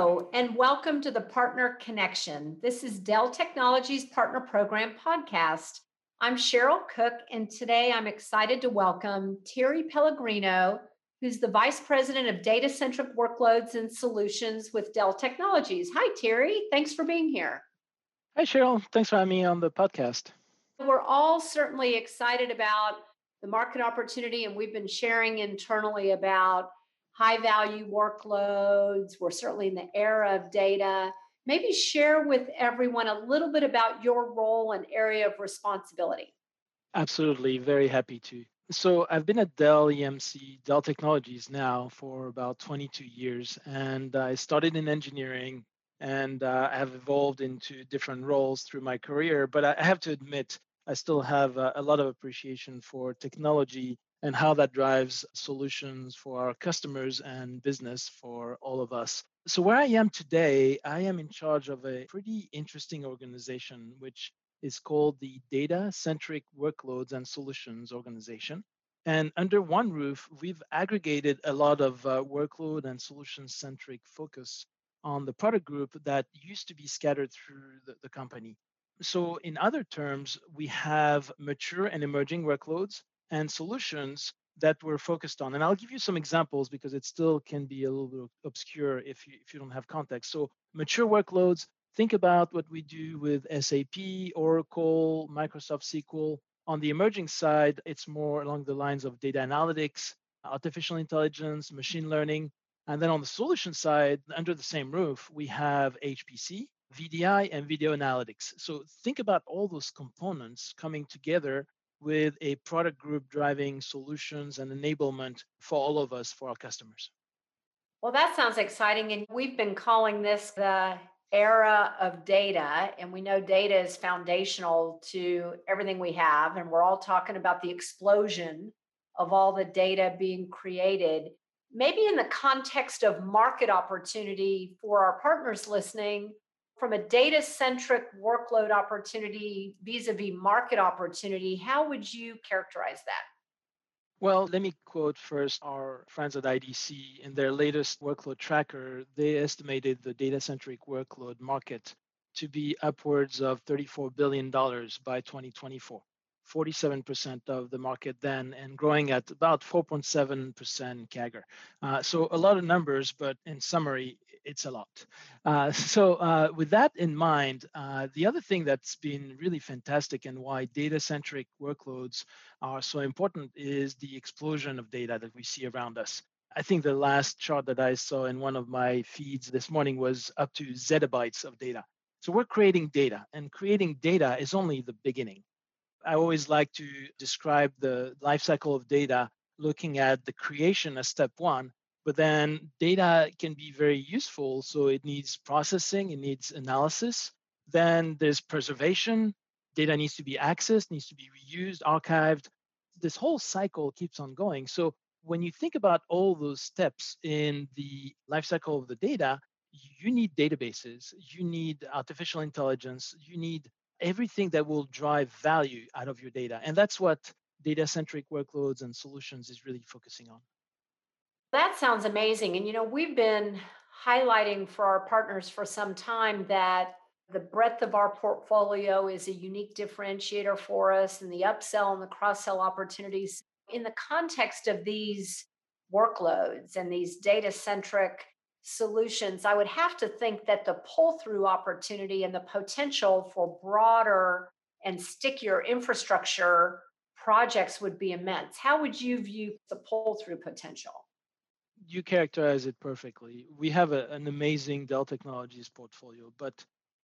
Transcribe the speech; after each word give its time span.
Hello, 0.00 0.30
and 0.32 0.56
welcome 0.56 1.02
to 1.02 1.10
the 1.10 1.20
Partner 1.20 1.76
Connection. 1.78 2.56
This 2.62 2.82
is 2.84 2.98
Dell 2.98 3.28
Technologies 3.28 4.06
Partner 4.06 4.40
Program 4.40 4.94
podcast. 5.06 5.80
I'm 6.22 6.36
Cheryl 6.36 6.88
Cook, 6.88 7.12
and 7.30 7.50
today 7.50 7.92
I'm 7.92 8.06
excited 8.06 8.62
to 8.62 8.70
welcome 8.70 9.36
Thierry 9.46 9.82
Pellegrino, 9.82 10.80
who's 11.20 11.38
the 11.38 11.48
Vice 11.48 11.80
President 11.80 12.30
of 12.30 12.40
Data 12.40 12.66
Centric 12.66 13.14
Workloads 13.14 13.74
and 13.74 13.92
Solutions 13.92 14.70
with 14.72 14.94
Dell 14.94 15.12
Technologies. 15.12 15.90
Hi, 15.94 16.14
Thierry. 16.18 16.62
Thanks 16.72 16.94
for 16.94 17.04
being 17.04 17.28
here. 17.28 17.62
Hi, 18.38 18.44
Cheryl. 18.44 18.82
Thanks 18.92 19.10
for 19.10 19.16
having 19.16 19.28
me 19.28 19.44
on 19.44 19.60
the 19.60 19.70
podcast. 19.70 20.28
We're 20.78 21.02
all 21.02 21.42
certainly 21.42 21.96
excited 21.96 22.50
about 22.50 22.92
the 23.42 23.48
market 23.48 23.82
opportunity, 23.82 24.46
and 24.46 24.56
we've 24.56 24.72
been 24.72 24.88
sharing 24.88 25.40
internally 25.40 26.12
about 26.12 26.70
high 27.20 27.36
value 27.36 27.86
workloads. 27.86 29.20
We're 29.20 29.30
certainly 29.30 29.68
in 29.68 29.74
the 29.74 29.88
era 29.94 30.36
of 30.36 30.50
data. 30.50 31.12
Maybe 31.44 31.70
share 31.70 32.26
with 32.26 32.48
everyone 32.56 33.08
a 33.08 33.18
little 33.26 33.52
bit 33.52 33.62
about 33.62 34.02
your 34.02 34.32
role 34.32 34.72
and 34.72 34.86
area 34.90 35.26
of 35.26 35.34
responsibility. 35.38 36.32
Absolutely, 36.94 37.58
very 37.58 37.88
happy 37.88 38.20
to. 38.20 38.42
So 38.70 39.06
I've 39.10 39.26
been 39.26 39.38
at 39.38 39.54
Dell 39.56 39.88
EMC, 39.88 40.64
Dell 40.64 40.80
Technologies 40.80 41.50
now 41.50 41.90
for 41.90 42.28
about 42.28 42.58
22 42.58 43.04
years, 43.04 43.58
and 43.66 44.16
I 44.16 44.34
started 44.34 44.74
in 44.76 44.88
engineering 44.88 45.64
and 46.00 46.42
uh, 46.42 46.70
I 46.72 46.78
have 46.78 46.94
evolved 46.94 47.42
into 47.42 47.84
different 47.84 48.24
roles 48.24 48.62
through 48.62 48.80
my 48.80 48.96
career. 48.96 49.46
But 49.46 49.66
I 49.66 49.74
have 49.78 50.00
to 50.00 50.12
admit, 50.12 50.58
I 50.86 50.94
still 50.94 51.20
have 51.20 51.58
a, 51.58 51.72
a 51.76 51.82
lot 51.82 52.00
of 52.00 52.06
appreciation 52.06 52.80
for 52.80 53.12
technology 53.12 53.98
and 54.22 54.36
how 54.36 54.54
that 54.54 54.72
drives 54.72 55.24
solutions 55.32 56.14
for 56.14 56.40
our 56.40 56.54
customers 56.54 57.20
and 57.20 57.62
business 57.62 58.08
for 58.20 58.58
all 58.60 58.80
of 58.80 58.92
us. 58.92 59.24
So, 59.46 59.62
where 59.62 59.76
I 59.76 59.86
am 59.86 60.10
today, 60.10 60.78
I 60.84 61.00
am 61.00 61.18
in 61.18 61.28
charge 61.28 61.68
of 61.68 61.86
a 61.86 62.04
pretty 62.04 62.48
interesting 62.52 63.06
organization, 63.06 63.92
which 63.98 64.32
is 64.62 64.78
called 64.78 65.16
the 65.20 65.40
Data 65.50 65.90
Centric 65.90 66.44
Workloads 66.58 67.12
and 67.12 67.26
Solutions 67.26 67.92
Organization. 67.92 68.62
And 69.06 69.32
under 69.38 69.62
one 69.62 69.90
roof, 69.90 70.28
we've 70.42 70.62
aggregated 70.70 71.40
a 71.44 71.52
lot 71.52 71.80
of 71.80 72.04
uh, 72.04 72.22
workload 72.22 72.84
and 72.84 73.00
solution 73.00 73.48
centric 73.48 74.02
focus 74.04 74.66
on 75.02 75.24
the 75.24 75.32
product 75.32 75.64
group 75.64 75.90
that 76.04 76.26
used 76.34 76.68
to 76.68 76.74
be 76.74 76.86
scattered 76.86 77.32
through 77.32 77.80
the, 77.86 77.94
the 78.02 78.10
company. 78.10 78.58
So, 79.00 79.36
in 79.36 79.56
other 79.56 79.82
terms, 79.84 80.36
we 80.54 80.66
have 80.66 81.32
mature 81.38 81.86
and 81.86 82.04
emerging 82.04 82.44
workloads 82.44 83.00
and 83.30 83.50
solutions 83.50 84.32
that 84.60 84.76
we're 84.82 84.98
focused 84.98 85.40
on. 85.42 85.54
And 85.54 85.64
I'll 85.64 85.74
give 85.74 85.90
you 85.90 85.98
some 85.98 86.16
examples 86.16 86.68
because 86.68 86.94
it 86.94 87.04
still 87.04 87.40
can 87.40 87.66
be 87.66 87.84
a 87.84 87.90
little 87.90 88.08
bit 88.08 88.30
obscure 88.44 88.98
if 88.98 89.26
you, 89.26 89.34
if 89.44 89.54
you 89.54 89.60
don't 89.60 89.70
have 89.70 89.86
context. 89.86 90.30
So, 90.30 90.50
mature 90.74 91.06
workloads, 91.06 91.66
think 91.96 92.12
about 92.12 92.52
what 92.52 92.66
we 92.70 92.82
do 92.82 93.18
with 93.18 93.46
SAP, 93.64 94.32
Oracle, 94.36 95.28
Microsoft 95.32 95.84
SQL. 95.84 96.38
On 96.66 96.80
the 96.80 96.90
emerging 96.90 97.28
side, 97.28 97.80
it's 97.84 98.06
more 98.06 98.42
along 98.42 98.64
the 98.64 98.74
lines 98.74 99.04
of 99.04 99.18
data 99.18 99.38
analytics, 99.38 100.14
artificial 100.44 100.96
intelligence, 100.96 101.72
machine 101.72 102.08
learning. 102.08 102.50
And 102.86 103.00
then 103.00 103.10
on 103.10 103.20
the 103.20 103.26
solution 103.26 103.72
side, 103.72 104.20
under 104.36 104.54
the 104.54 104.62
same 104.62 104.90
roof, 104.90 105.30
we 105.32 105.46
have 105.46 105.96
HPC, 106.04 106.66
VDI, 106.94 107.48
and 107.52 107.66
video 107.66 107.94
analytics. 107.96 108.52
So 108.58 108.84
think 109.04 109.18
about 109.18 109.42
all 109.46 109.68
those 109.68 109.90
components 109.90 110.74
coming 110.76 111.06
together 111.06 111.66
with 112.00 112.36
a 112.40 112.56
product 112.56 112.98
group 112.98 113.28
driving 113.28 113.80
solutions 113.80 114.58
and 114.58 114.72
enablement 114.72 115.44
for 115.58 115.78
all 115.78 115.98
of 115.98 116.12
us, 116.12 116.32
for 116.32 116.48
our 116.48 116.54
customers. 116.54 117.10
Well, 118.02 118.12
that 118.12 118.34
sounds 118.34 118.58
exciting. 118.58 119.12
And 119.12 119.26
we've 119.30 119.56
been 119.56 119.74
calling 119.74 120.22
this 120.22 120.52
the 120.52 120.98
era 121.32 121.94
of 122.00 122.24
data. 122.24 122.90
And 122.98 123.12
we 123.12 123.20
know 123.20 123.40
data 123.40 123.78
is 123.78 123.96
foundational 123.96 125.02
to 125.10 125.54
everything 125.68 125.98
we 125.98 126.12
have. 126.12 126.56
And 126.56 126.70
we're 126.70 126.82
all 126.82 126.98
talking 126.98 127.36
about 127.36 127.62
the 127.62 127.70
explosion 127.70 128.72
of 129.18 129.32
all 129.32 129.52
the 129.52 129.64
data 129.64 130.14
being 130.18 130.48
created. 130.48 131.30
Maybe 131.72 132.06
in 132.06 132.16
the 132.16 132.24
context 132.24 133.04
of 133.04 133.22
market 133.22 133.70
opportunity 133.70 134.74
for 134.80 135.04
our 135.04 135.20
partners 135.20 135.68
listening, 135.68 136.32
from 136.80 136.94
a 136.94 136.98
data 136.98 137.42
centric 137.42 138.04
workload 138.18 138.70
opportunity 138.72 139.76
vis 139.84 140.08
a 140.08 140.14
vis 140.14 140.32
market 140.34 140.78
opportunity, 140.78 141.54
how 141.54 141.86
would 141.88 142.12
you 142.12 142.36
characterize 142.48 143.02
that? 143.04 143.24
Well, 144.18 144.48
let 144.52 144.60
me 144.62 144.74
quote 144.84 145.16
first 145.16 145.60
our 145.62 146.04
friends 146.08 146.36
at 146.36 146.44
IDC. 146.44 147.20
In 147.20 147.34
their 147.34 147.52
latest 147.52 148.00
workload 148.00 148.38
tracker, 148.38 149.04
they 149.16 149.38
estimated 149.38 149.98
the 150.02 150.14
data 150.14 150.40
centric 150.40 150.80
workload 150.86 151.40
market 151.40 151.94
to 152.36 152.48
be 152.48 152.76
upwards 152.82 153.40
of 153.40 153.64
$34 153.64 154.14
billion 154.16 154.50
by 154.50 155.20
2024. 155.20 156.02
47% 156.52 157.48
of 157.48 157.70
the 157.70 157.78
market 157.78 158.16
then 158.20 158.54
and 158.54 158.76
growing 158.76 159.10
at 159.10 159.30
about 159.30 159.62
4.7% 159.62 161.08
CAGR. 161.08 161.42
Uh, 161.82 162.02
so 162.02 162.28
a 162.30 162.38
lot 162.38 162.58
of 162.58 162.64
numbers, 162.64 163.12
but 163.12 163.36
in 163.46 163.60
summary, 163.60 164.18
it's 164.44 164.64
a 164.64 164.70
lot. 164.70 164.88
Uh, 165.44 165.70
so 165.94 166.14
uh, 166.14 166.48
with 166.54 166.70
that 166.70 166.92
in 166.96 167.14
mind, 167.14 167.66
uh, 167.74 168.08
the 168.14 168.26
other 168.26 168.40
thing 168.40 168.64
that's 168.64 168.96
been 168.96 169.36
really 169.40 169.58
fantastic 169.58 170.24
and 170.26 170.38
why 170.38 170.64
data-centric 170.66 171.46
workloads 171.60 172.24
are 172.62 172.82
so 172.82 173.00
important 173.00 173.50
is 173.54 173.94
the 173.96 174.16
explosion 174.16 174.78
of 174.78 174.90
data 174.90 175.18
that 175.20 175.34
we 175.34 175.42
see 175.42 175.66
around 175.66 175.98
us. 175.98 176.22
I 176.56 176.62
think 176.62 176.82
the 176.82 176.94
last 176.94 177.38
chart 177.38 177.66
that 177.66 177.78
I 177.78 177.94
saw 177.94 178.24
in 178.24 178.40
one 178.40 178.56
of 178.56 178.68
my 178.68 179.02
feeds 179.02 179.46
this 179.46 179.70
morning 179.70 179.96
was 179.96 180.32
up 180.36 180.52
to 180.54 180.64
zettabytes 180.72 181.44
of 181.44 181.56
data. 181.58 181.84
So 182.22 182.32
we're 182.32 182.44
creating 182.44 182.88
data, 182.88 183.24
and 183.32 183.50
creating 183.50 183.96
data 184.02 184.36
is 184.38 184.52
only 184.52 184.82
the 184.82 184.92
beginning. 185.04 185.42
I 186.04 186.14
always 186.14 186.48
like 186.48 186.72
to 186.72 186.86
describe 187.18 187.72
the 187.78 188.14
life 188.20 188.42
cycle 188.42 188.74
of 188.74 188.88
data 188.88 189.30
looking 189.58 189.98
at 189.98 190.24
the 190.24 190.32
creation 190.32 190.96
as 190.96 191.08
step 191.08 191.30
one, 191.36 191.72
but 192.04 192.16
then 192.16 192.70
data 192.78 193.30
can 193.38 193.54
be 193.54 193.72
very 193.72 193.98
useful. 193.98 194.62
So 194.62 194.88
it 194.88 195.04
needs 195.04 195.36
processing, 195.44 196.10
it 196.10 196.18
needs 196.18 196.50
analysis. 196.50 197.30
Then 197.70 198.16
there's 198.18 198.40
preservation. 198.40 199.34
Data 199.74 199.96
needs 199.96 200.16
to 200.16 200.24
be 200.24 200.38
accessed, 200.40 200.90
needs 200.90 201.06
to 201.08 201.14
be 201.14 201.30
reused, 201.30 201.82
archived. 201.82 202.48
This 203.00 203.16
whole 203.16 203.38
cycle 203.38 203.92
keeps 203.92 204.18
on 204.18 204.34
going. 204.34 204.66
So 204.66 204.94
when 205.22 205.42
you 205.42 205.52
think 205.52 205.74
about 205.74 206.02
all 206.08 206.34
those 206.34 206.62
steps 206.62 207.16
in 207.22 207.68
the 207.76 208.12
life 208.28 208.44
cycle 208.44 208.78
of 208.78 208.88
the 208.88 208.96
data, 208.96 209.38
you 209.72 210.10
need 210.10 210.34
databases, 210.34 211.14
you 211.18 211.44
need 211.44 211.86
artificial 211.92 212.40
intelligence, 212.40 213.14
you 213.20 213.38
need 213.38 213.68
everything 214.00 214.48
that 214.50 214.66
will 214.66 214.84
drive 214.84 215.30
value 215.42 215.86
out 215.94 216.08
of 216.08 216.20
your 216.20 216.30
data. 216.30 216.60
And 216.64 216.76
that's 216.76 216.98
what 216.98 217.32
data 217.62 217.86
centric 217.86 218.28
workloads 218.30 218.82
and 218.82 218.94
solutions 218.94 219.50
is 219.50 219.64
really 219.66 219.82
focusing 219.86 220.28
on. 220.28 220.40
That 221.52 221.76
sounds 221.76 222.04
amazing. 222.04 222.56
And, 222.56 222.66
you 222.66 222.72
know, 222.72 222.84
we've 222.84 223.16
been 223.16 223.58
highlighting 224.04 224.68
for 224.68 224.84
our 224.84 225.00
partners 225.00 225.48
for 225.48 225.64
some 225.64 225.94
time 225.94 226.46
that 226.48 226.94
the 227.32 227.40
breadth 227.40 227.82
of 227.82 227.94
our 227.94 228.14
portfolio 228.14 229.08
is 229.08 229.28
a 229.28 229.32
unique 229.32 229.74
differentiator 229.74 230.58
for 230.58 230.92
us 230.92 231.22
and 231.22 231.32
the 231.32 231.42
upsell 231.42 231.92
and 231.92 232.02
the 232.02 232.06
cross 232.06 232.44
sell 232.44 232.60
opportunities. 232.60 233.42
In 233.72 233.82
the 233.82 233.92
context 233.92 234.66
of 234.68 234.84
these 234.84 235.44
workloads 235.92 236.76
and 236.76 236.90
these 236.90 237.16
data 237.16 237.52
centric 237.52 238.24
solutions, 238.62 239.44
I 239.44 239.54
would 239.54 239.66
have 239.66 239.96
to 239.98 240.08
think 240.08 240.46
that 240.46 240.64
the 240.64 240.74
pull 240.94 241.18
through 241.18 241.46
opportunity 241.46 242.24
and 242.24 242.34
the 242.34 242.40
potential 242.40 243.30
for 243.34 243.58
broader 243.62 244.50
and 244.84 245.00
stickier 245.00 245.62
infrastructure 245.62 246.80
projects 247.16 247.80
would 247.80 247.98
be 247.98 248.12
immense. 248.12 248.56
How 248.56 248.80
would 248.80 249.00
you 249.00 249.22
view 249.22 249.54
the 249.68 249.76
pull 249.76 250.18
through 250.22 250.38
potential? 250.38 250.92
You 251.86 252.02
characterize 252.02 252.66
it 252.66 252.78
perfectly. 252.80 253.46
We 253.56 253.70
have 253.70 253.92
a, 253.92 254.06
an 254.08 254.26
amazing 254.26 254.86
Dell 254.86 255.04
Technologies 255.04 255.68
portfolio, 255.68 256.32
but 256.38 256.54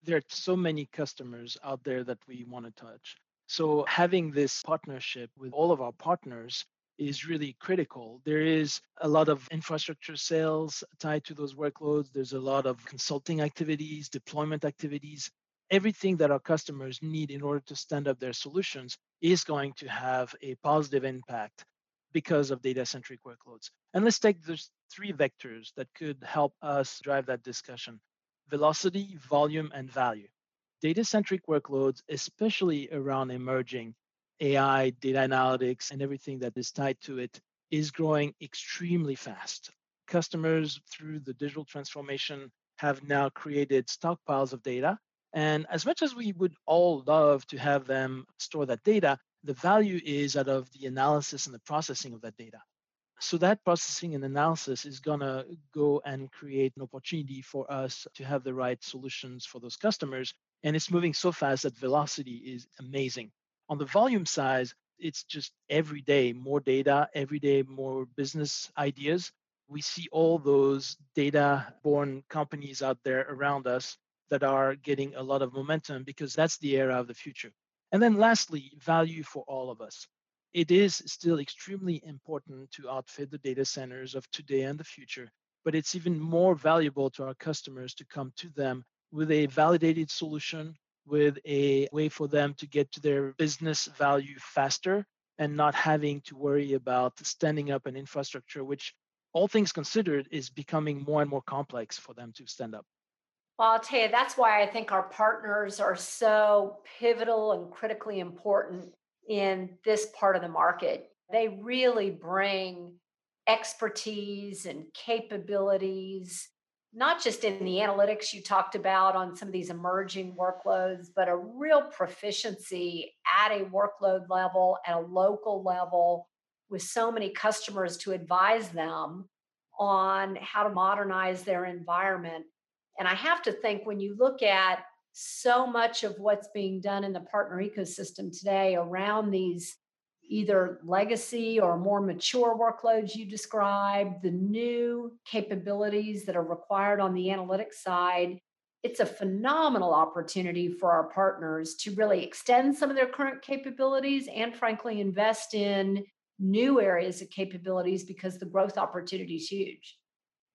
there 0.05 0.19
are 0.19 0.23
so 0.29 0.57
many 0.57 0.87
customers 0.87 1.57
out 1.65 1.83
there 1.85 2.05
that 2.05 2.19
we 2.29 2.45
want 2.49 2.67
to 2.67 2.73
touch. 2.73 3.17
So 3.49 3.85
having 3.89 4.31
this 4.31 4.63
partnership 4.63 5.31
with 5.39 5.53
all 5.53 5.73
of 5.73 5.81
our 5.81 5.93
partners 5.93 6.65
is 6.99 7.27
really 7.27 7.57
critical. 7.61 8.21
There 8.25 8.41
is 8.41 8.81
a 9.01 9.09
lot 9.09 9.29
of 9.29 9.47
infrastructure 9.51 10.17
sales 10.17 10.83
tied 10.99 11.25
to 11.25 11.35
those 11.35 11.55
workloads. 11.55 12.13
There's 12.13 12.33
a 12.33 12.41
lot 12.41 12.67
of 12.67 12.85
consulting 12.85 13.41
activities, 13.41 14.09
deployment 14.09 14.65
activities. 14.65 15.31
Everything 15.71 16.17
that 16.19 16.31
our 16.31 16.39
customers 16.39 17.01
need 17.03 17.31
in 17.31 17.43
order 17.43 17.61
to 17.67 17.77
stand 17.77 18.09
up 18.09 18.19
their 18.19 18.33
solutions 18.33 18.97
is 19.21 19.45
going 19.45 19.73
to 19.75 19.89
have 19.89 20.35
a 20.43 20.55
positive 20.57 21.05
impact 21.05 21.65
because 22.13 22.51
of 22.51 22.63
data 22.63 22.87
centric 22.87 23.21
workloads. 23.25 23.71
And 23.93 24.05
let's 24.05 24.19
take 24.19 24.43
those 24.43 24.71
three 24.91 25.13
vectors 25.13 25.73
that 25.77 25.89
could 25.95 26.23
help 26.25 26.55
us 26.63 27.01
drive 27.01 27.27
that 27.27 27.43
discussion 27.43 28.01
velocity, 28.49 29.19
volume, 29.29 29.73
and 29.75 29.91
value. 29.91 30.29
Data 30.81 31.05
centric 31.05 31.47
workloads, 31.47 32.03
especially 32.09 32.89
around 32.93 33.31
emerging 33.31 33.95
AI, 34.41 34.91
data 34.91 35.19
analytics, 35.19 35.91
and 35.91 36.03
everything 36.03 36.39
that 36.41 36.57
is 36.57 36.73
tied 36.73 37.01
to 37.03 37.19
it 37.19 37.41
is 37.71 37.91
growing 37.91 38.35
extremely 38.41 39.15
fast. 39.15 39.71
Customers, 40.07 40.81
through 40.91 41.21
the 41.21 41.35
digital 41.35 41.65
transformation 41.65 42.51
have 42.79 43.03
now 43.03 43.29
created 43.31 43.87
stockpiles 43.89 44.53
of 44.53 44.63
data. 44.63 44.99
And 45.33 45.67
as 45.71 45.85
much 45.85 46.03
as 46.03 46.15
we 46.15 46.33
would 46.33 46.55
all 46.67 47.03
love 47.07 47.47
to 47.49 47.59
have 47.59 47.87
them 47.87 48.27
store 48.39 48.67
that 48.67 48.83
data, 48.85 49.19
the 49.45 49.55
value 49.55 50.01
is 50.05 50.37
out 50.37 50.49
of 50.49 50.71
the 50.73 50.87
analysis 50.87 51.47
and 51.47 51.55
the 51.55 51.61
processing 51.61 52.13
of 52.15 52.21
that 52.23 52.37
data. 52.37 52.59
So 53.19 53.39
that 53.39 53.65
processing 53.65 54.15
and 54.15 54.25
analysis 54.25 54.85
is 54.85 55.01
going 55.01 55.21
to 55.21 55.47
go 55.75 56.03
and 56.05 56.31
create 56.31 56.75
an 56.77 56.83
opportunity 56.83 57.41
for 57.41 57.71
us 57.73 58.07
to 58.15 58.25
have 58.25 58.45
the 58.45 58.53
right 58.53 58.83
solutions 58.83 59.47
for 59.47 59.59
those 59.59 59.77
customers. 59.77 60.35
And 60.63 60.77
it's 60.77 60.91
moving 60.91 61.15
so 61.15 61.33
fast 61.33 61.63
that 61.63 61.77
velocity 61.77 62.37
is 62.37 62.67
amazing. 62.79 63.31
On 63.69 63.79
the 63.79 63.85
volume 63.85 64.27
size, 64.27 64.75
it's 64.99 65.25
just 65.25 65.53
every 65.69 66.01
day 66.01 66.33
more 66.33 66.61
data, 66.61 67.09
every 67.15 67.39
day 67.39 67.63
more 67.63 68.07
business 68.17 68.71
ideas. 68.79 69.33
We 69.69 69.81
see 69.83 70.09
all 70.13 70.39
those 70.39 70.97
data 71.15 71.75
born 71.83 72.23
companies 72.29 72.83
out 72.83 72.99
there 73.05 73.27
around 73.29 73.67
us 73.67 73.99
that 74.31 74.43
are 74.43 74.75
getting 74.77 75.15
a 75.15 75.23
lot 75.23 75.43
of 75.43 75.53
momentum 75.53 76.05
because 76.05 76.35
that's 76.35 76.59
the 76.59 76.77
era 76.77 76.99
of 76.99 77.09
the 77.09 77.15
future. 77.15 77.53
And 77.93 78.03
then 78.03 78.17
lastly, 78.17 78.73
value 78.79 79.23
for 79.23 79.45
all 79.49 79.71
of 79.71 79.81
us 79.81 80.07
it 80.57 80.71
is 80.71 81.03
still 81.05 81.39
extremely 81.39 82.01
important 82.03 82.71
to 82.71 82.89
outfit 82.89 83.31
the 83.31 83.37
data 83.37 83.63
centers 83.63 84.15
of 84.15 84.27
today 84.31 84.63
and 84.63 84.81
the 84.81 84.85
future, 84.85 85.31
but 85.67 85.75
it's 85.75 85.95
even 85.95 86.19
more 86.19 86.55
valuable 86.55 87.11
to 87.11 87.25
our 87.25 87.35
customers 87.35 87.93
to 87.93 88.07
come 88.07 88.33
to 88.37 88.49
them 88.57 88.83
with 89.13 89.31
a 89.31 89.45
validated 89.49 90.11
solution, 90.11 90.75
with 91.07 91.39
a 91.47 91.89
way 91.93 92.09
for 92.09 92.29
them 92.29 92.55
to 92.59 92.67
get 92.67 92.91
to 92.93 93.01
their 93.01 93.33
business 93.33 93.87
value 93.97 94.37
faster 94.39 95.07
and 95.39 95.57
not 95.57 95.75
having 95.75 96.21
to 96.23 96.37
worry 96.37 96.73
about 96.73 97.19
standing 97.25 97.71
up 97.71 97.87
an 97.87 97.97
infrastructure, 97.97 98.65
which 98.65 98.95
all 99.33 99.49
things 99.49 99.73
considered 99.73 100.27
is 100.31 100.49
becoming 100.49 101.05
more 101.07 101.21
and 101.21 101.31
more 101.31 101.43
complex 101.43 101.99
for 101.99 102.15
them 102.15 102.33
to 102.37 102.47
stand 102.47 102.75
up. 102.75 102.85
Well, 103.59 103.73
I'll 103.73 103.81
tell 103.81 104.01
you, 104.01 104.09
that's 104.09 104.37
why 104.37 104.63
I 104.63 104.67
think 104.67 104.93
our 104.93 105.05
partners 105.05 105.81
are 105.81 105.97
so 105.97 106.79
pivotal 106.99 107.53
and 107.53 107.71
critically 107.71 108.21
important 108.21 108.93
in 109.29 109.71
this 109.85 110.09
part 110.19 110.37
of 110.37 110.43
the 110.43 110.49
market. 110.49 111.11
They 111.33 111.49
really 111.49 112.11
bring 112.11 112.95
expertise 113.49 114.67
and 114.67 114.85
capabilities, 114.93 116.49
not 116.93 117.23
just 117.23 117.45
in 117.45 117.65
the 117.65 117.77
analytics 117.77 118.33
you 118.33 118.43
talked 118.43 118.75
about 118.75 119.15
on 119.15 119.37
some 119.37 119.49
of 119.49 119.53
these 119.53 119.71
emerging 119.71 120.35
workloads, 120.35 121.09
but 121.15 121.29
a 121.29 121.37
real 121.37 121.83
proficiency 121.83 123.15
at 123.39 123.53
a 123.53 123.65
workload 123.65 124.29
level, 124.31 124.79
at 124.87 124.97
a 124.97 125.01
local 125.01 125.63
level, 125.63 126.29
with 126.71 126.83
so 126.83 127.13
many 127.13 127.31
customers 127.31 127.97
to 127.99 128.13
advise 128.13 128.71
them 128.71 129.29
on 129.79 130.37
how 130.41 130.63
to 130.63 130.71
modernize 130.71 131.43
their 131.43 131.67
environment. 131.67 132.45
And 132.99 133.07
I 133.07 133.15
have 133.15 133.43
to 133.43 133.53
think 133.53 133.87
when 133.87 134.01
you 134.01 134.17
look 134.19 134.43
at 134.43 134.81
so 135.13 135.67
much 135.67 136.03
of 136.03 136.15
what's 136.19 136.49
being 136.55 136.81
done 136.81 137.05
in 137.05 137.13
the 137.13 137.21
partner 137.21 137.63
ecosystem 137.63 138.37
today 138.37 138.75
around 138.75 139.31
these 139.31 139.77
either 140.29 140.81
legacy 140.85 141.61
or 141.61 141.79
more 141.79 142.01
mature 142.01 142.57
workloads 142.57 143.15
you 143.15 143.25
described, 143.25 144.23
the 144.23 144.31
new 144.31 145.13
capabilities 145.25 146.25
that 146.25 146.37
are 146.37 146.45
required 146.45 147.01
on 147.01 147.15
the 147.15 147.29
analytics 147.29 147.75
side. 147.75 148.39
It's 148.83 149.01
a 149.01 149.07
phenomenal 149.07 149.93
opportunity 149.93 150.69
for 150.69 150.93
our 150.93 151.09
partners 151.09 151.75
to 151.77 151.95
really 151.95 152.23
extend 152.23 152.77
some 152.77 152.91
of 152.91 152.97
their 152.97 153.09
current 153.09 153.43
capabilities 153.43 154.29
and, 154.33 154.55
frankly, 154.55 155.01
invest 155.01 155.55
in 155.55 156.05
new 156.39 156.81
areas 156.81 157.23
of 157.23 157.31
capabilities 157.31 158.05
because 158.05 158.39
the 158.39 158.47
growth 158.47 158.79
opportunity 158.79 159.37
is 159.37 159.49
huge. 159.49 159.99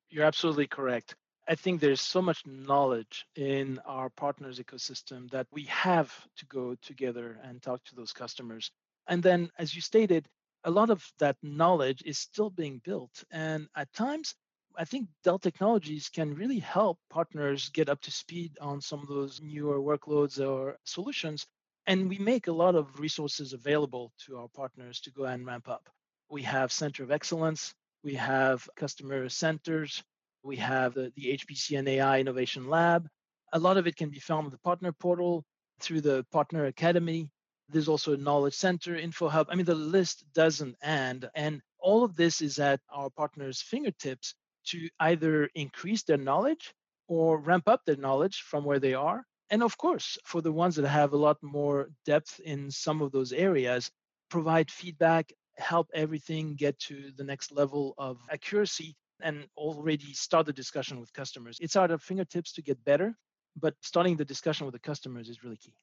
You're 0.09 0.25
absolutely 0.25 0.67
correct. 0.67 1.15
I 1.47 1.55
think 1.55 1.81
there's 1.81 2.01
so 2.01 2.21
much 2.21 2.45
knowledge 2.45 3.25
in 3.35 3.79
our 3.85 4.09
partners 4.09 4.59
ecosystem 4.59 5.29
that 5.31 5.47
we 5.51 5.63
have 5.63 6.13
to 6.37 6.45
go 6.45 6.75
together 6.81 7.39
and 7.43 7.61
talk 7.61 7.83
to 7.85 7.95
those 7.95 8.13
customers. 8.13 8.71
And 9.07 9.21
then, 9.21 9.49
as 9.57 9.75
you 9.75 9.81
stated, 9.81 10.27
a 10.63 10.71
lot 10.71 10.89
of 10.89 11.05
that 11.19 11.37
knowledge 11.41 12.03
is 12.05 12.17
still 12.17 12.49
being 12.49 12.81
built. 12.83 13.23
And 13.31 13.67
at 13.75 13.91
times, 13.93 14.35
I 14.77 14.85
think 14.85 15.09
Dell 15.23 15.39
Technologies 15.39 16.09
can 16.09 16.33
really 16.33 16.59
help 16.59 16.99
partners 17.09 17.69
get 17.69 17.89
up 17.89 17.99
to 18.01 18.11
speed 18.11 18.57
on 18.61 18.79
some 18.81 19.01
of 19.01 19.07
those 19.07 19.41
newer 19.41 19.79
workloads 19.79 20.39
or 20.39 20.77
solutions. 20.85 21.45
And 21.87 22.07
we 22.07 22.17
make 22.19 22.47
a 22.47 22.53
lot 22.53 22.75
of 22.75 22.99
resources 22.99 23.53
available 23.53 24.13
to 24.25 24.37
our 24.37 24.47
partners 24.47 25.01
to 25.01 25.11
go 25.11 25.25
and 25.25 25.45
ramp 25.45 25.67
up. 25.67 25.89
We 26.29 26.43
have 26.43 26.71
Center 26.71 27.03
of 27.03 27.11
Excellence, 27.11 27.73
we 28.03 28.13
have 28.15 28.67
customer 28.75 29.27
centers, 29.29 30.03
we 30.43 30.55
have 30.57 30.93
the, 30.93 31.11
the 31.15 31.37
HPC 31.37 31.77
and 31.77 31.87
AI 31.87 32.19
Innovation 32.19 32.69
Lab. 32.69 33.07
A 33.53 33.59
lot 33.59 33.77
of 33.77 33.87
it 33.87 33.95
can 33.95 34.09
be 34.09 34.19
found 34.19 34.45
on 34.45 34.51
the 34.51 34.57
partner 34.59 34.91
portal 34.91 35.43
through 35.79 36.01
the 36.01 36.25
Partner 36.31 36.65
Academy. 36.65 37.29
There's 37.71 37.87
also 37.87 38.13
a 38.13 38.17
Knowledge 38.17 38.53
Center, 38.53 38.95
Info 38.95 39.29
Hub. 39.29 39.47
I 39.49 39.55
mean, 39.55 39.65
the 39.65 39.75
list 39.75 40.25
doesn't 40.33 40.75
end. 40.83 41.29
And 41.35 41.61
all 41.79 42.03
of 42.03 42.15
this 42.15 42.41
is 42.41 42.59
at 42.59 42.79
our 42.93 43.09
partners' 43.09 43.61
fingertips 43.61 44.35
to 44.67 44.89
either 44.99 45.49
increase 45.55 46.03
their 46.03 46.17
knowledge 46.17 46.73
or 47.07 47.39
ramp 47.39 47.67
up 47.67 47.81
their 47.85 47.95
knowledge 47.95 48.41
from 48.41 48.63
where 48.63 48.79
they 48.79 48.93
are. 48.93 49.25
And 49.49 49.63
of 49.63 49.77
course, 49.77 50.17
for 50.25 50.41
the 50.41 50.51
ones 50.51 50.75
that 50.75 50.87
have 50.87 51.13
a 51.13 51.17
lot 51.17 51.37
more 51.41 51.89
depth 52.05 52.39
in 52.39 52.71
some 52.71 53.01
of 53.01 53.11
those 53.11 53.33
areas, 53.33 53.91
provide 54.29 54.71
feedback, 54.71 55.33
help 55.57 55.89
everything 55.93 56.55
get 56.55 56.79
to 56.79 57.11
the 57.17 57.23
next 57.23 57.51
level 57.51 57.93
of 57.97 58.17
accuracy 58.31 58.95
and 59.21 59.45
already 59.57 60.13
start 60.13 60.45
the 60.45 60.53
discussion 60.53 60.99
with 60.99 61.13
customers. 61.13 61.57
It's 61.59 61.75
at 61.75 61.91
our 61.91 61.97
fingertips 61.97 62.53
to 62.53 62.61
get 62.61 62.83
better, 62.83 63.15
but 63.55 63.75
starting 63.81 64.15
the 64.15 64.25
discussion 64.25 64.65
with 64.65 64.73
the 64.73 64.79
customers 64.79 65.29
is 65.29 65.43
really 65.43 65.57
key. 65.57 65.73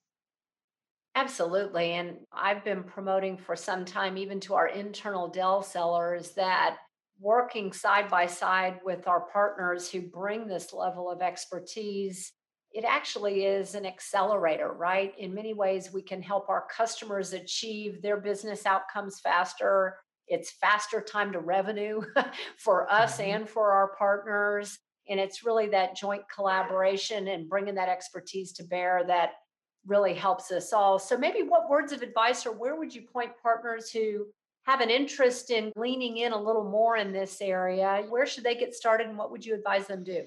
Absolutely. 1.18 1.92
And 1.92 2.18
I've 2.32 2.64
been 2.64 2.84
promoting 2.84 3.36
for 3.36 3.56
some 3.56 3.84
time, 3.84 4.16
even 4.16 4.38
to 4.40 4.54
our 4.54 4.68
internal 4.68 5.28
Dell 5.28 5.62
sellers, 5.62 6.32
that 6.32 6.76
working 7.20 7.72
side 7.72 8.08
by 8.08 8.26
side 8.26 8.78
with 8.84 9.08
our 9.08 9.22
partners 9.32 9.90
who 9.90 10.02
bring 10.02 10.46
this 10.46 10.72
level 10.72 11.10
of 11.10 11.20
expertise, 11.20 12.32
it 12.72 12.84
actually 12.84 13.44
is 13.44 13.74
an 13.74 13.84
accelerator, 13.84 14.72
right? 14.72 15.12
In 15.18 15.34
many 15.34 15.54
ways, 15.54 15.92
we 15.92 16.02
can 16.02 16.22
help 16.22 16.48
our 16.48 16.66
customers 16.70 17.32
achieve 17.32 18.00
their 18.00 18.18
business 18.18 18.64
outcomes 18.66 19.18
faster 19.20 19.96
it's 20.28 20.52
faster 20.52 21.00
time 21.00 21.32
to 21.32 21.40
revenue 21.40 22.02
for 22.58 22.90
us 22.90 23.18
mm-hmm. 23.18 23.30
and 23.30 23.48
for 23.48 23.72
our 23.72 23.92
partners. 23.98 24.78
And 25.08 25.18
it's 25.18 25.44
really 25.44 25.68
that 25.68 25.96
joint 25.96 26.22
collaboration 26.32 27.28
and 27.28 27.48
bringing 27.48 27.74
that 27.76 27.88
expertise 27.88 28.52
to 28.54 28.64
bear 28.64 29.04
that 29.06 29.32
really 29.86 30.14
helps 30.14 30.50
us 30.50 30.72
all. 30.72 30.98
So, 30.98 31.16
maybe 31.16 31.42
what 31.42 31.68
words 31.68 31.92
of 31.92 32.02
advice 32.02 32.46
or 32.46 32.52
where 32.52 32.76
would 32.76 32.94
you 32.94 33.02
point 33.02 33.32
partners 33.42 33.90
who 33.90 34.26
have 34.64 34.80
an 34.80 34.90
interest 34.90 35.50
in 35.50 35.72
leaning 35.76 36.18
in 36.18 36.32
a 36.32 36.40
little 36.40 36.68
more 36.68 36.96
in 36.96 37.12
this 37.12 37.40
area? 37.40 38.04
Where 38.08 38.26
should 38.26 38.44
they 38.44 38.54
get 38.54 38.74
started 38.74 39.08
and 39.08 39.16
what 39.16 39.30
would 39.30 39.44
you 39.44 39.54
advise 39.54 39.86
them 39.86 40.04
do? 40.04 40.24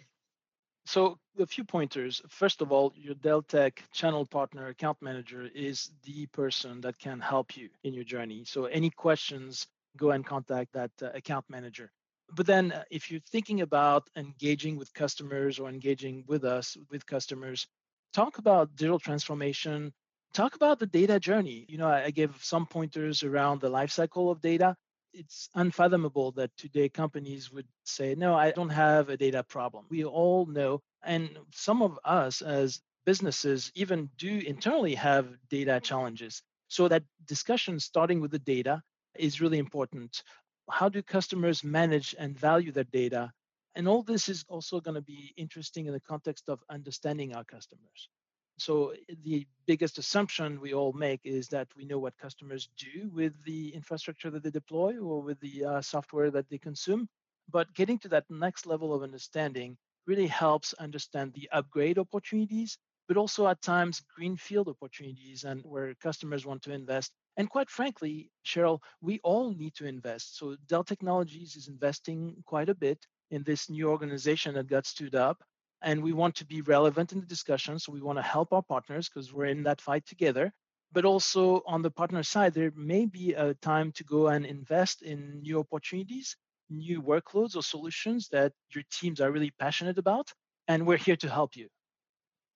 So, 0.86 1.20
a 1.39 1.46
few 1.46 1.63
pointers. 1.63 2.22
First 2.27 2.62
of 2.62 2.72
all, 2.72 2.91
your 2.96 3.13
Dell 3.15 3.43
Tech 3.43 3.84
channel 3.93 4.25
partner 4.25 4.67
account 4.67 4.98
manager 5.01 5.48
is 5.53 5.91
the 6.03 6.25
person 6.27 6.81
that 6.81 6.98
can 6.98 7.20
help 7.20 7.55
you 7.55 7.70
in 7.84 7.93
your 7.93 8.03
journey. 8.03 8.43
So, 8.46 8.65
any 8.65 8.89
questions 8.89 9.67
go 9.98 10.12
and 10.12 10.25
contact 10.25 10.74
that 10.74 10.91
uh, 11.01 11.10
account 11.13 11.46
manager. 11.50 11.91
But 12.34 12.48
then, 12.48 12.72
uh, 12.72 12.84
if 12.89 13.12
you're 13.12 13.22
thinking 13.31 13.62
about 13.62 14.10
engaging 14.15 14.77
with 14.77 14.93
customers 14.93 15.60
or 15.60 15.70
engaging 15.70 16.24
with 16.27 16.46
us, 16.46 16.77
with 16.89 17.05
customers, 17.05 17.67
talk 18.13 18.38
about 18.38 18.75
digital 18.75 19.00
transformation, 19.00 19.94
talk 20.34 20.56
about 20.56 20.80
the 20.80 20.86
data 20.86 21.20
journey. 21.20 21.65
You 21.70 21.77
know, 21.77 21.88
I, 21.88 22.12
gave 22.12 22.36
some 22.44 22.65
pointers 22.65 23.24
around 23.24 23.62
the 23.62 23.70
life 23.70 23.91
cycle 23.91 24.32
of 24.32 24.41
data. 24.41 24.75
It's 25.13 25.50
unfathomable 25.56 26.32
that 26.34 26.56
today 26.58 26.89
companies 26.89 27.51
would 27.51 27.68
say, 27.84 28.15
no, 28.15 28.34
I 28.36 28.51
don't 28.51 28.70
have 28.70 29.10
a 29.10 29.18
data 29.18 29.44
problem. 29.44 29.86
We 29.89 30.06
all 30.06 30.46
know, 30.46 30.82
and 31.03 31.38
some 31.51 31.82
of 31.82 32.00
us 32.06 32.41
as 32.41 32.82
businesses 33.06 33.72
even 33.75 34.10
do 34.18 34.39
internally 34.46 34.96
have 34.96 35.27
data 35.50 35.80
challenges. 35.82 36.41
So 36.68 36.88
that 36.88 37.03
discussion 37.25 37.80
starting 37.80 38.22
with 38.22 38.32
the 38.32 38.39
data 38.39 38.82
is 39.18 39.41
really 39.41 39.58
important. 39.58 40.24
How 40.70 40.88
do 40.88 41.01
customers 41.01 41.63
manage 41.63 42.15
and 42.18 42.38
value 42.38 42.72
their 42.72 42.86
data? 42.86 43.32
And 43.75 43.88
all 43.88 44.04
this 44.04 44.30
is 44.30 44.44
also 44.48 44.80
going 44.82 44.96
to 44.96 45.01
be 45.01 45.34
interesting 45.38 45.86
in 45.86 45.94
the 45.94 46.00
context 46.00 46.50
of 46.50 46.63
understanding 46.70 47.36
our 47.36 47.44
customers. 47.44 48.10
So, 48.58 48.94
the 49.24 49.48
biggest 49.66 49.98
assumption 49.98 50.60
we 50.60 50.74
all 50.74 50.94
make 50.94 51.22
is 51.24 51.48
that 51.48 51.68
we 51.75 51.86
know 51.86 51.98
what 51.98 52.18
customers 52.18 52.70
do 52.78 53.10
with 53.12 53.34
the 53.44 53.70
infrastructure 53.70 54.30
that 54.30 54.44
they 54.44 54.51
deploy 54.51 54.98
or 54.98 55.22
with 55.22 55.40
the 55.40 55.66
uh, 55.66 55.82
software 55.82 56.30
that 56.32 56.50
they 56.50 56.58
consume. 56.58 57.08
But 57.50 57.74
getting 57.74 57.98
to 58.00 58.10
that 58.10 58.30
next 58.30 58.66
level 58.66 58.94
of 58.94 59.04
understanding 59.04 59.78
really 60.06 60.28
helps 60.28 60.74
understand 60.74 61.34
the 61.34 61.50
upgrade 61.51 61.98
opportunities, 61.98 62.78
but 63.08 63.18
also 63.18 63.48
at 63.48 63.62
times 63.62 64.04
greenfield 64.16 64.68
opportunities 64.68 65.44
and 65.44 65.62
where 65.63 65.96
customers 65.96 66.46
want 66.46 66.62
to 66.63 66.74
invest 66.74 67.13
and 67.38 67.50
quite 67.50 67.70
frankly, 67.70 68.30
Cheryl, 68.46 68.80
we 69.01 69.20
all 69.24 69.54
need 69.54 69.74
to 69.75 69.86
invest. 69.86 70.38
So 70.38 70.56
Dell 70.68 70.84
Technologies 70.84 71.56
is 71.56 71.68
investing 71.68 72.36
quite 72.46 72.70
a 72.70 72.75
bit 72.75 73.06
in 73.31 73.43
this 73.43 73.69
new 73.69 73.89
organization 73.89 74.53
that 74.55 74.67
got 74.67 74.85
stood 74.85 75.15
up. 75.15 75.43
and 75.81 76.03
we 76.03 76.13
want 76.13 76.35
to 76.35 76.45
be 76.45 76.61
relevant 76.61 77.11
in 77.11 77.19
the 77.19 77.25
discussion. 77.25 77.79
So 77.79 77.91
we 77.91 78.01
want 78.01 78.19
to 78.19 78.23
help 78.23 78.53
our 78.53 78.61
partners 78.61 79.09
because 79.09 79.33
we're 79.33 79.45
in 79.45 79.63
that 79.63 79.81
fight 79.81 80.05
together. 80.05 80.51
But 80.91 81.05
also 81.05 81.63
on 81.65 81.81
the 81.81 81.91
partner 81.91 82.23
side, 82.23 82.53
there 82.53 82.71
may 82.75 83.05
be 83.05 83.33
a 83.33 83.53
time 83.55 83.91
to 83.93 84.03
go 84.03 84.27
and 84.27 84.45
invest 84.45 85.01
in 85.01 85.41
new 85.41 85.59
opportunities, 85.59 86.35
new 86.69 87.01
workloads 87.01 87.55
or 87.55 87.63
solutions 87.63 88.27
that 88.29 88.53
your 88.75 88.83
teams 88.91 89.19
are 89.21 89.31
really 89.31 89.51
passionate 89.57 89.97
about. 89.97 90.31
And 90.67 90.85
we're 90.85 90.97
here 90.97 91.15
to 91.17 91.29
help 91.29 91.55
you. 91.55 91.67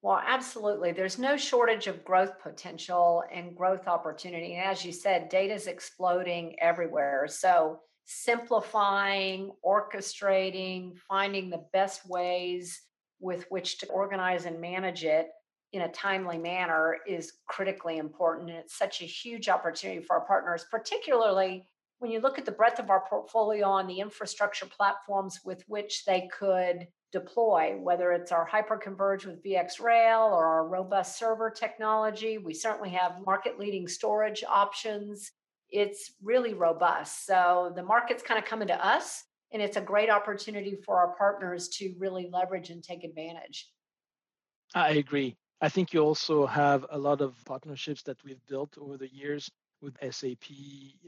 Well, 0.01 0.21
absolutely. 0.23 0.91
There's 0.91 1.17
no 1.17 1.35
shortage 1.35 1.87
of 1.87 2.05
growth 2.05 2.37
potential 2.39 3.23
and 3.33 3.55
growth 3.55 3.87
opportunity. 3.87 4.53
And 4.53 4.63
as 4.63 4.85
you 4.85 4.91
said, 4.91 5.29
data 5.29 5.55
is 5.55 5.65
exploding 5.65 6.57
everywhere. 6.59 7.27
So 7.27 7.79
simplifying, 8.05 9.51
orchestrating, 9.65 10.97
finding 11.09 11.49
the 11.49 11.65
best 11.73 12.07
ways 12.07 12.81
with 13.19 13.45
which 13.49 13.79
to 13.79 13.87
organize 13.87 14.45
and 14.45 14.61
manage 14.61 15.03
it 15.03 15.27
in 15.73 15.81
a 15.81 15.91
timely 15.91 16.37
manner 16.37 16.97
is 17.07 17.33
critically 17.47 17.97
important. 17.97 18.49
And 18.49 18.59
it's 18.59 18.77
such 18.77 19.01
a 19.01 19.05
huge 19.05 19.49
opportunity 19.49 20.01
for 20.01 20.17
our 20.17 20.25
partners, 20.25 20.65
particularly 20.69 21.67
when 21.99 22.11
you 22.11 22.19
look 22.19 22.37
at 22.37 22.45
the 22.45 22.51
breadth 22.51 22.79
of 22.79 22.89
our 22.89 23.03
portfolio 23.09 23.67
on 23.67 23.87
the 23.87 23.99
infrastructure 23.99 24.65
platforms 24.65 25.39
with 25.43 25.63
which 25.67 26.03
they 26.05 26.29
could 26.37 26.87
deploy, 27.11 27.75
whether 27.77 28.11
it's 28.11 28.31
our 28.31 28.47
hyperconverge 28.47 29.25
with 29.25 29.43
VxRail 29.43 30.31
or 30.31 30.45
our 30.45 30.67
robust 30.67 31.17
server 31.17 31.49
technology. 31.49 32.37
We 32.37 32.53
certainly 32.53 32.89
have 32.89 33.25
market 33.25 33.57
leading 33.57 33.87
storage 33.87 34.43
options. 34.43 35.31
It's 35.75 36.13
really 36.23 36.53
robust. 36.53 37.25
So 37.25 37.71
the 37.75 37.83
market's 37.83 38.23
kind 38.23 38.37
of 38.37 38.45
coming 38.45 38.67
to 38.69 38.85
us, 38.85 39.23
and 39.51 39.61
it's 39.61 39.77
a 39.77 39.81
great 39.81 40.09
opportunity 40.09 40.77
for 40.85 40.97
our 40.97 41.15
partners 41.17 41.67
to 41.77 41.93
really 41.99 42.29
leverage 42.31 42.69
and 42.69 42.83
take 42.83 43.03
advantage. 43.03 43.69
I 44.73 44.91
agree. 44.91 45.35
I 45.61 45.69
think 45.69 45.93
you 45.93 46.01
also 46.01 46.45
have 46.45 46.85
a 46.91 46.97
lot 46.97 47.21
of 47.21 47.33
partnerships 47.45 48.03
that 48.03 48.23
we've 48.23 48.45
built 48.47 48.77
over 48.77 48.97
the 48.97 49.13
years 49.13 49.49
with 49.81 49.95
SAP, 50.01 50.47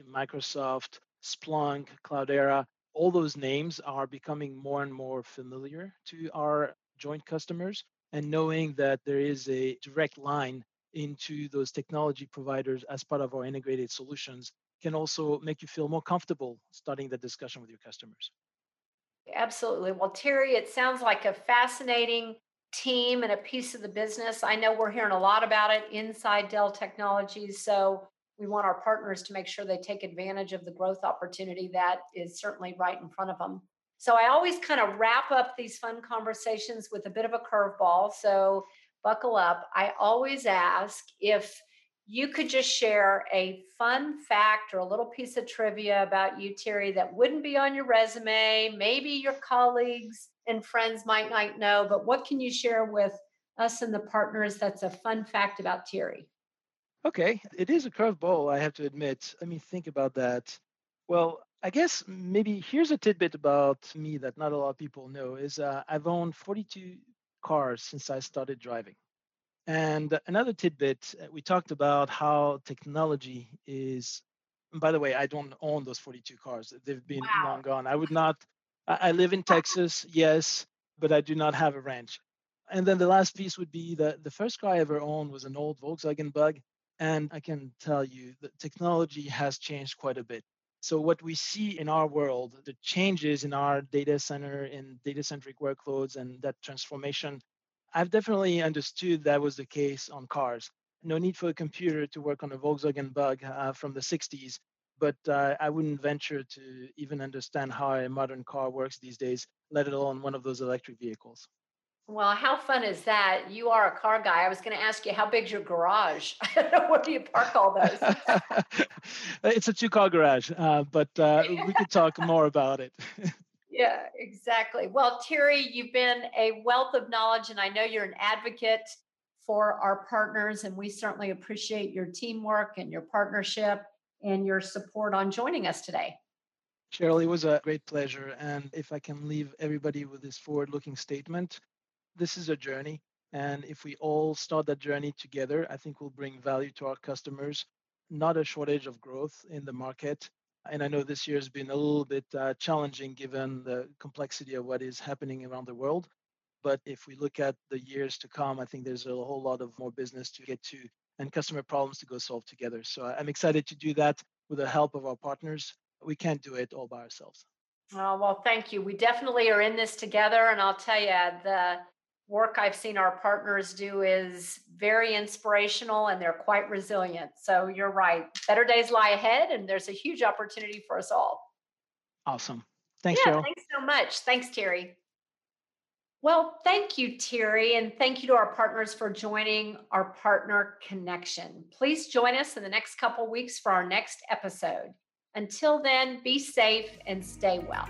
Microsoft, 0.09 0.99
Splunk, 1.23 1.87
Cloudera 2.05 2.65
all 2.97 3.11
those 3.11 3.37
names 3.37 3.79
are 3.81 4.07
becoming 4.07 4.55
more 4.57 4.81
and 4.81 4.91
more 4.91 5.21
familiar 5.21 5.93
to 6.03 6.29
our 6.33 6.73
joint 6.97 7.23
customers 7.27 7.83
and 8.11 8.29
knowing 8.29 8.73
that 8.73 8.99
there 9.05 9.19
is 9.19 9.47
a 9.49 9.77
direct 9.83 10.17
line 10.17 10.65
into 10.97 11.47
those 11.49 11.71
technology 11.71 12.25
providers 12.25 12.83
as 12.89 13.03
part 13.03 13.21
of 13.21 13.33
our 13.35 13.45
integrated 13.45 13.91
solutions 13.91 14.51
can 14.81 14.95
also 14.95 15.39
make 15.39 15.61
you 15.61 15.67
feel 15.67 15.87
more 15.87 16.01
comfortable 16.01 16.57
starting 16.71 17.07
the 17.07 17.17
discussion 17.17 17.61
with 17.61 17.69
your 17.69 17.79
customers. 17.79 18.31
Absolutely. 19.33 19.91
Well, 19.91 20.09
Thierry, 20.09 20.53
it 20.53 20.67
sounds 20.67 21.01
like 21.01 21.25
a 21.25 21.33
fascinating 21.33 22.35
team 22.73 23.23
and 23.23 23.31
a 23.31 23.37
piece 23.37 23.75
of 23.75 23.81
the 23.81 23.89
business. 23.89 24.43
I 24.43 24.55
know 24.55 24.73
we're 24.73 24.91
hearing 24.91 25.11
a 25.11 25.19
lot 25.19 25.43
about 25.43 25.71
it 25.71 25.83
inside 25.91 26.49
Dell 26.49 26.71
Technologies. 26.71 27.61
So 27.63 28.07
we 28.39 28.47
want 28.47 28.65
our 28.65 28.81
partners 28.81 29.23
to 29.23 29.33
make 29.33 29.47
sure 29.47 29.65
they 29.65 29.77
take 29.77 30.03
advantage 30.03 30.53
of 30.53 30.65
the 30.65 30.71
growth 30.71 31.03
opportunity 31.03 31.69
that 31.73 31.99
is 32.15 32.39
certainly 32.39 32.75
right 32.79 33.01
in 33.01 33.09
front 33.09 33.31
of 33.31 33.37
them. 33.37 33.61
So 33.97 34.15
I 34.15 34.29
always 34.29 34.59
kind 34.59 34.79
of 34.79 34.99
wrap 34.99 35.31
up 35.31 35.55
these 35.57 35.77
fun 35.77 36.01
conversations 36.07 36.89
with 36.91 37.05
a 37.07 37.09
bit 37.09 37.25
of 37.25 37.33
a 37.33 37.39
curveball. 37.39 38.13
So 38.13 38.63
buckle 39.07 39.37
up. 39.37 39.69
I 39.73 39.93
always 39.97 40.45
ask 40.45 41.05
if 41.21 41.61
you 42.07 42.27
could 42.27 42.49
just 42.49 42.69
share 42.69 43.23
a 43.33 43.63
fun 43.77 44.19
fact 44.19 44.73
or 44.73 44.79
a 44.79 44.85
little 44.85 45.05
piece 45.05 45.37
of 45.37 45.47
trivia 45.47 46.03
about 46.03 46.41
you, 46.41 46.53
Thierry, 46.53 46.91
that 46.91 47.13
wouldn't 47.13 47.41
be 47.41 47.55
on 47.55 47.73
your 47.73 47.85
resume. 47.85 48.75
Maybe 48.77 49.11
your 49.11 49.35
colleagues 49.35 50.27
and 50.45 50.65
friends 50.65 51.05
might 51.05 51.29
not 51.29 51.57
know, 51.57 51.85
but 51.87 52.05
what 52.05 52.25
can 52.25 52.41
you 52.41 52.51
share 52.51 52.83
with 52.83 53.17
us 53.57 53.81
and 53.81 53.93
the 53.93 53.99
partners 53.99 54.57
that's 54.57 54.83
a 54.83 54.89
fun 54.89 55.23
fact 55.23 55.61
about 55.61 55.87
Thierry? 55.87 56.27
Okay, 57.05 57.41
it 57.57 57.69
is 57.69 57.85
a 57.85 57.89
curveball, 57.89 58.53
I 58.53 58.59
have 58.59 58.73
to 58.73 58.85
admit. 58.85 59.35
Let 59.39 59.49
me 59.49 59.57
think 59.57 59.87
about 59.87 60.15
that. 60.15 60.59
Well, 61.07 61.39
I 61.63 61.69
guess 61.69 62.03
maybe 62.07 62.59
here's 62.59 62.91
a 62.91 62.97
tidbit 62.97 63.35
about 63.35 63.89
me 63.95 64.17
that 64.17 64.37
not 64.37 64.51
a 64.51 64.57
lot 64.57 64.71
of 64.71 64.77
people 64.77 65.07
know 65.07 65.35
is 65.35 65.59
uh, 65.59 65.83
I've 65.87 66.07
owned 66.07 66.35
42 66.35 66.97
cars 67.41 67.83
since 67.83 68.09
I 68.09 68.19
started 68.19 68.59
driving. 68.59 68.95
And 69.67 70.17
another 70.27 70.53
tidbit, 70.53 71.15
uh, 71.21 71.27
we 71.31 71.41
talked 71.41 71.71
about 71.71 72.09
how 72.09 72.61
technology 72.65 73.49
is. 73.65 74.21
by 74.73 74.91
the 74.91 74.99
way, 74.99 75.13
I 75.13 75.27
don't 75.27 75.53
own 75.61 75.83
those 75.83 75.99
42 75.99 76.35
cars. 76.37 76.73
They've 76.85 77.05
been 77.05 77.21
wow. 77.21 77.43
long 77.45 77.61
gone. 77.61 77.87
I 77.87 77.95
would 77.95 78.11
not. 78.21 78.37
I 78.87 79.11
live 79.11 79.33
in 79.33 79.43
Texas, 79.43 80.05
yes, 80.09 80.65
but 80.97 81.11
I 81.11 81.19
do 81.19 81.35
not 81.35 81.53
have 81.55 81.75
a 81.75 81.81
ranch. 81.81 82.21
And 82.71 82.85
then 82.85 82.97
the 82.97 83.07
last 83.07 83.35
piece 83.35 83.57
would 83.57 83.71
be 83.71 83.95
that 83.95 84.23
the 84.23 84.31
first 84.31 84.61
car 84.61 84.73
I 84.73 84.79
ever 84.79 85.01
owned 85.01 85.31
was 85.31 85.43
an 85.43 85.57
old 85.57 85.79
Volkswagen 85.79 86.31
Bug. 86.31 86.59
And 86.99 87.29
I 87.33 87.41
can 87.41 87.73
tell 87.79 88.03
you 88.03 88.33
that 88.41 88.57
technology 88.59 89.23
has 89.23 89.57
changed 89.57 89.97
quite 89.97 90.17
a 90.17 90.23
bit. 90.23 90.43
So 90.81 90.99
what 90.99 91.21
we 91.21 91.35
see 91.35 91.79
in 91.79 91.89
our 91.89 92.07
world, 92.07 92.53
the 92.65 92.75
changes 92.81 93.43
in 93.43 93.53
our 93.53 93.81
data 93.81 94.19
center 94.19 94.63
and 94.65 95.01
data 95.03 95.23
centric 95.23 95.59
workloads 95.59 96.15
and 96.15 96.41
that 96.41 96.55
transformation, 96.61 97.41
I've 97.93 98.11
definitely 98.11 98.61
understood 98.61 99.23
that 99.23 99.41
was 99.41 99.55
the 99.55 99.65
case 99.65 100.09
on 100.09 100.27
cars. 100.27 100.69
No 101.03 101.17
need 101.17 101.37
for 101.37 101.49
a 101.49 101.53
computer 101.53 102.07
to 102.07 102.21
work 102.21 102.43
on 102.43 102.51
a 102.51 102.57
Volkswagen 102.57 103.13
Bug 103.13 103.43
uh, 103.43 103.71
from 103.71 103.93
the 103.93 104.01
60s, 104.01 104.59
but 104.99 105.15
uh, 105.27 105.55
I 105.59 105.69
wouldn't 105.69 106.01
venture 106.01 106.43
to 106.43 106.87
even 106.97 107.21
understand 107.21 107.71
how 107.71 107.93
a 107.93 108.09
modern 108.09 108.43
car 108.43 108.69
works 108.69 108.99
these 108.99 109.17
days, 109.17 109.47
let 109.71 109.87
alone 109.87 110.21
one 110.21 110.35
of 110.35 110.43
those 110.43 110.61
electric 110.61 110.99
vehicles. 110.99 111.47
Well, 112.09 112.33
how 112.33 112.55
fun 112.55 112.85
is 112.85 113.01
that? 113.01 113.51
You 113.51 113.69
are 113.69 113.93
a 113.93 113.99
car 113.99 114.21
guy. 114.21 114.45
I 114.45 114.49
was 114.49 114.61
going 114.61 114.75
to 114.75 114.81
ask 114.81 115.05
you, 115.05 115.11
how 115.11 115.29
big's 115.29 115.51
your 115.51 115.61
garage? 115.61 116.35
Where 116.53 117.01
do 117.03 117.11
you 117.11 117.19
park 117.19 117.53
all 117.53 117.73
those? 117.73 118.15
it's 119.43 119.67
a 119.67 119.73
two 119.73 119.89
car 119.89 120.09
garage, 120.09 120.49
uh, 120.57 120.83
but 120.83 121.09
uh, 121.19 121.43
we 121.49 121.73
could 121.73 121.89
talk 121.89 122.17
more 122.19 122.45
about 122.45 122.79
it. 122.79 122.93
yeah, 123.69 124.03
exactly. 124.15 124.87
Well, 124.87 125.19
Thierry, 125.27 125.69
you've 125.69 125.91
been 125.91 126.23
a 126.37 126.61
wealth 126.63 126.93
of 126.93 127.09
knowledge, 127.09 127.49
and 127.49 127.59
I 127.59 127.67
know 127.67 127.83
you're 127.83 128.05
an 128.05 128.15
advocate 128.17 128.87
for 129.45 129.73
our 129.73 130.05
partners, 130.09 130.63
and 130.63 130.77
we 130.77 130.87
certainly 130.87 131.31
appreciate 131.31 131.91
your 131.91 132.05
teamwork 132.05 132.77
and 132.77 132.89
your 132.89 133.01
partnership 133.01 133.83
and 134.23 134.45
your 134.45 134.61
support 134.61 135.13
on 135.13 135.29
joining 135.29 135.67
us 135.67 135.81
today. 135.81 136.15
Cheryl, 136.93 137.21
it 137.21 137.27
was 137.27 137.43
a 137.43 137.59
great 137.65 137.85
pleasure. 137.85 138.33
And 138.39 138.69
if 138.73 138.93
I 138.93 138.99
can 138.99 139.27
leave 139.27 139.53
everybody 139.59 140.05
with 140.05 140.21
this 140.21 140.37
forward 140.37 140.69
looking 140.69 140.95
statement, 140.95 141.59
this 142.17 142.37
is 142.37 142.49
a 142.49 142.55
journey. 142.55 143.01
And 143.33 143.65
if 143.65 143.83
we 143.83 143.95
all 143.97 144.35
start 144.35 144.65
that 144.67 144.79
journey 144.79 145.13
together, 145.17 145.67
I 145.69 145.77
think 145.77 145.99
we'll 145.99 146.09
bring 146.09 146.41
value 146.41 146.71
to 146.71 146.87
our 146.87 146.95
customers, 146.95 147.65
not 148.09 148.37
a 148.37 148.43
shortage 148.43 148.87
of 148.87 149.01
growth 149.01 149.45
in 149.49 149.65
the 149.65 149.73
market. 149.73 150.29
And 150.71 150.83
I 150.83 150.87
know 150.87 151.03
this 151.03 151.27
year 151.27 151.37
has 151.37 151.49
been 151.49 151.69
a 151.69 151.75
little 151.75 152.05
bit 152.05 152.25
uh, 152.37 152.53
challenging 152.55 153.13
given 153.13 153.63
the 153.63 153.89
complexity 153.99 154.55
of 154.55 154.65
what 154.65 154.81
is 154.81 154.99
happening 154.99 155.45
around 155.45 155.67
the 155.67 155.75
world. 155.75 156.07
But 156.63 156.81
if 156.85 157.07
we 157.07 157.15
look 157.15 157.39
at 157.39 157.55
the 157.69 157.79
years 157.79 158.17
to 158.19 158.27
come, 158.27 158.59
I 158.59 158.65
think 158.65 158.83
there's 158.83 159.05
a 159.05 159.09
whole 159.09 159.41
lot 159.41 159.61
of 159.61 159.77
more 159.77 159.91
business 159.91 160.31
to 160.31 160.43
get 160.43 160.61
to 160.63 160.79
and 161.19 161.31
customer 161.31 161.63
problems 161.63 161.97
to 161.99 162.05
go 162.05 162.17
solve 162.17 162.45
together. 162.45 162.83
So 162.83 163.05
I'm 163.05 163.29
excited 163.29 163.65
to 163.67 163.75
do 163.75 163.93
that 163.95 164.21
with 164.49 164.59
the 164.59 164.67
help 164.67 164.95
of 164.95 165.05
our 165.05 165.15
partners. 165.15 165.73
We 166.03 166.15
can't 166.15 166.41
do 166.41 166.55
it 166.55 166.73
all 166.73 166.87
by 166.87 167.01
ourselves. 167.01 167.45
Oh, 167.93 168.17
well, 168.17 168.41
thank 168.43 168.73
you. 168.73 168.81
We 168.81 168.95
definitely 168.95 169.49
are 169.49 169.61
in 169.61 169.75
this 169.75 169.95
together. 169.95 170.47
And 170.51 170.61
I'll 170.61 170.75
tell 170.75 170.99
you, 170.99 171.15
the 171.43 171.77
work 172.27 172.57
I've 172.59 172.75
seen 172.75 172.97
our 172.97 173.17
partners 173.17 173.73
do 173.73 174.01
is 174.01 174.59
very 174.75 175.15
inspirational 175.15 176.07
and 176.07 176.21
they're 176.21 176.33
quite 176.33 176.69
resilient. 176.69 177.31
So 177.41 177.67
you're 177.67 177.91
right. 177.91 178.25
Better 178.47 178.63
days 178.63 178.91
lie 178.91 179.09
ahead, 179.09 179.49
and 179.51 179.67
there's 179.67 179.89
a 179.89 179.93
huge 179.93 180.21
opportunity 180.21 180.83
for 180.87 180.97
us 180.97 181.11
all. 181.11 181.41
Awesome. 182.25 182.63
Thanks, 183.03 183.21
yeah, 183.25 183.33
Cheryl. 183.33 183.43
Thanks 183.43 183.63
so 183.73 183.85
much. 183.85 184.19
Thanks, 184.19 184.49
Thierry. 184.49 184.97
Well, 186.21 186.59
thank 186.65 186.97
you, 186.97 187.17
Thierry, 187.19 187.75
and 187.75 187.93
thank 187.97 188.21
you 188.21 188.27
to 188.29 188.33
our 188.33 188.53
partners 188.53 188.93
for 188.93 189.09
joining 189.09 189.77
our 189.91 190.15
partner 190.21 190.77
connection. 190.85 191.63
Please 191.71 192.07
join 192.07 192.35
us 192.35 192.57
in 192.57 192.63
the 192.63 192.69
next 192.69 192.95
couple 192.95 193.29
weeks 193.29 193.59
for 193.59 193.71
our 193.71 193.87
next 193.87 194.19
episode. 194.29 194.93
Until 195.35 195.81
then, 195.81 196.19
be 196.23 196.39
safe 196.39 196.89
and 197.05 197.23
stay 197.23 197.59
well. 197.59 197.87